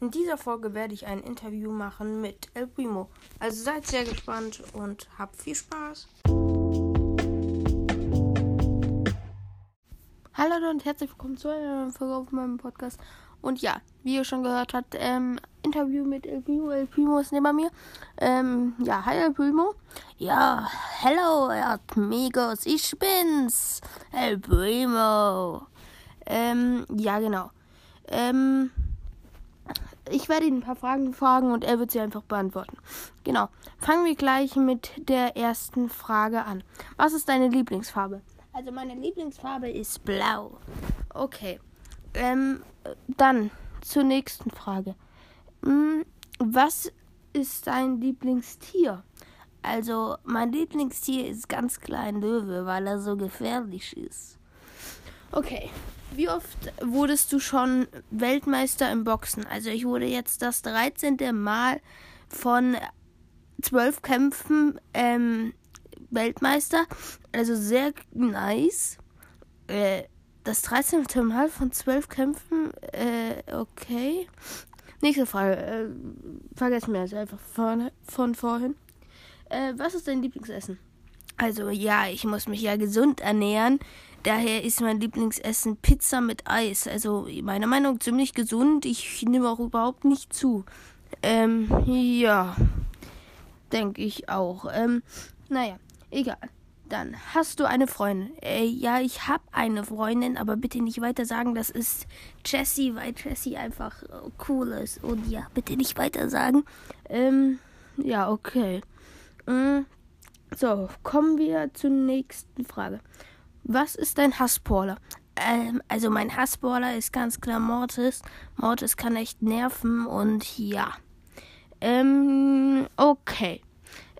[0.00, 3.08] In dieser Folge werde ich ein Interview machen mit El Primo.
[3.40, 6.06] Also seid sehr gespannt und habt viel Spaß.
[10.34, 13.00] Hallo und herzlich willkommen zu einer neuen Folge auf meinem Podcast.
[13.40, 16.70] Und ja, wie ihr schon gehört habt, ähm, Interview mit El Primo.
[16.70, 17.70] El Primo ist neben mir.
[18.18, 19.74] Ähm, ja, hi El Primo.
[20.16, 20.68] Ja,
[21.00, 21.50] hello,
[21.96, 23.80] amigos, ich bin's.
[24.12, 25.66] El Primo.
[26.24, 27.50] Ähm, ja, genau.
[28.06, 28.70] Ähm,
[30.10, 32.76] ich werde ihn ein paar Fragen fragen und er wird sie einfach beantworten.
[33.24, 33.48] Genau.
[33.78, 36.64] Fangen wir gleich mit der ersten Frage an.
[36.96, 38.22] Was ist deine Lieblingsfarbe?
[38.52, 40.58] Also meine Lieblingsfarbe ist blau.
[41.14, 41.60] Okay.
[42.14, 42.62] Ähm,
[43.06, 44.94] dann zur nächsten Frage.
[45.62, 46.04] Hm,
[46.38, 46.92] was
[47.32, 49.02] ist dein Lieblingstier?
[49.62, 54.37] Also mein Lieblingstier ist ganz klein Löwe, weil er so gefährlich ist.
[55.32, 55.70] Okay.
[56.12, 59.46] Wie oft wurdest du schon Weltmeister im Boxen?
[59.46, 61.18] Also ich wurde jetzt das 13.
[61.32, 61.80] Mal
[62.28, 62.76] von
[63.62, 65.54] zwölf Kämpfen ähm,
[66.10, 66.86] Weltmeister.
[67.32, 68.98] Also sehr nice.
[69.66, 70.04] Äh,
[70.44, 71.04] das 13.
[71.26, 72.72] Mal von zwölf Kämpfen.
[72.92, 74.26] Äh, okay.
[75.02, 75.56] Nächste Frage.
[75.56, 75.88] Äh,
[76.56, 78.76] vergessen wir jetzt einfach von, von vorhin.
[79.50, 80.78] Äh, was ist dein Lieblingsessen?
[81.38, 83.78] Also ja, ich muss mich ja gesund ernähren.
[84.24, 86.88] Daher ist mein Lieblingsessen Pizza mit Eis.
[86.88, 88.84] Also meiner Meinung nach ziemlich gesund.
[88.84, 90.64] Ich nehme auch überhaupt nicht zu.
[91.22, 92.56] Ähm, ja.
[93.72, 94.66] Denke ich auch.
[94.72, 95.02] Ähm,
[95.48, 95.78] naja,
[96.10, 96.36] egal.
[96.88, 98.30] Dann hast du eine Freundin.
[98.42, 102.06] Äh, ja, ich habe eine Freundin, aber bitte nicht weiter sagen, das ist
[102.46, 105.04] Jessie, weil Jessie einfach äh, cool ist.
[105.04, 106.64] Und ja, bitte nicht weiter sagen.
[107.08, 107.58] Ähm,
[107.98, 108.80] ja, okay.
[109.46, 109.80] Mm,
[110.56, 113.00] so, kommen wir zur nächsten Frage.
[113.64, 114.96] Was ist dein Hassballer?
[115.36, 118.22] Ähm, also mein Hassballer ist ganz klar Mortis.
[118.56, 120.94] Mortis kann echt nerven und ja.
[121.80, 123.60] Ähm, okay.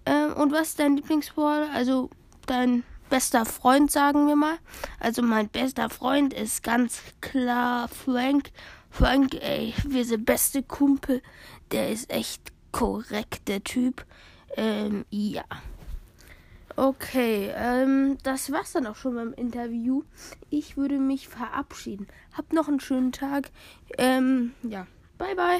[0.06, 1.71] Ähm, und was ist dein Lieblingsballer?
[1.73, 2.11] Also
[2.47, 4.59] dein bester Freund, sagen wir mal.
[5.00, 8.50] Also mein bester Freund ist ganz klar Frank.
[8.91, 11.22] Frank, ey, wir sind beste Kumpel.
[11.72, 14.05] Der ist echt korrekt, der Typ.
[14.56, 15.45] Ähm, ja.
[16.78, 20.05] Okay, ähm, das war's dann auch schon beim Interview.
[20.49, 22.06] Ich würde mich verabschieden.
[22.33, 23.50] Habt noch einen schönen Tag.
[23.99, 24.87] Ähm, ja,
[25.19, 25.59] bye bye.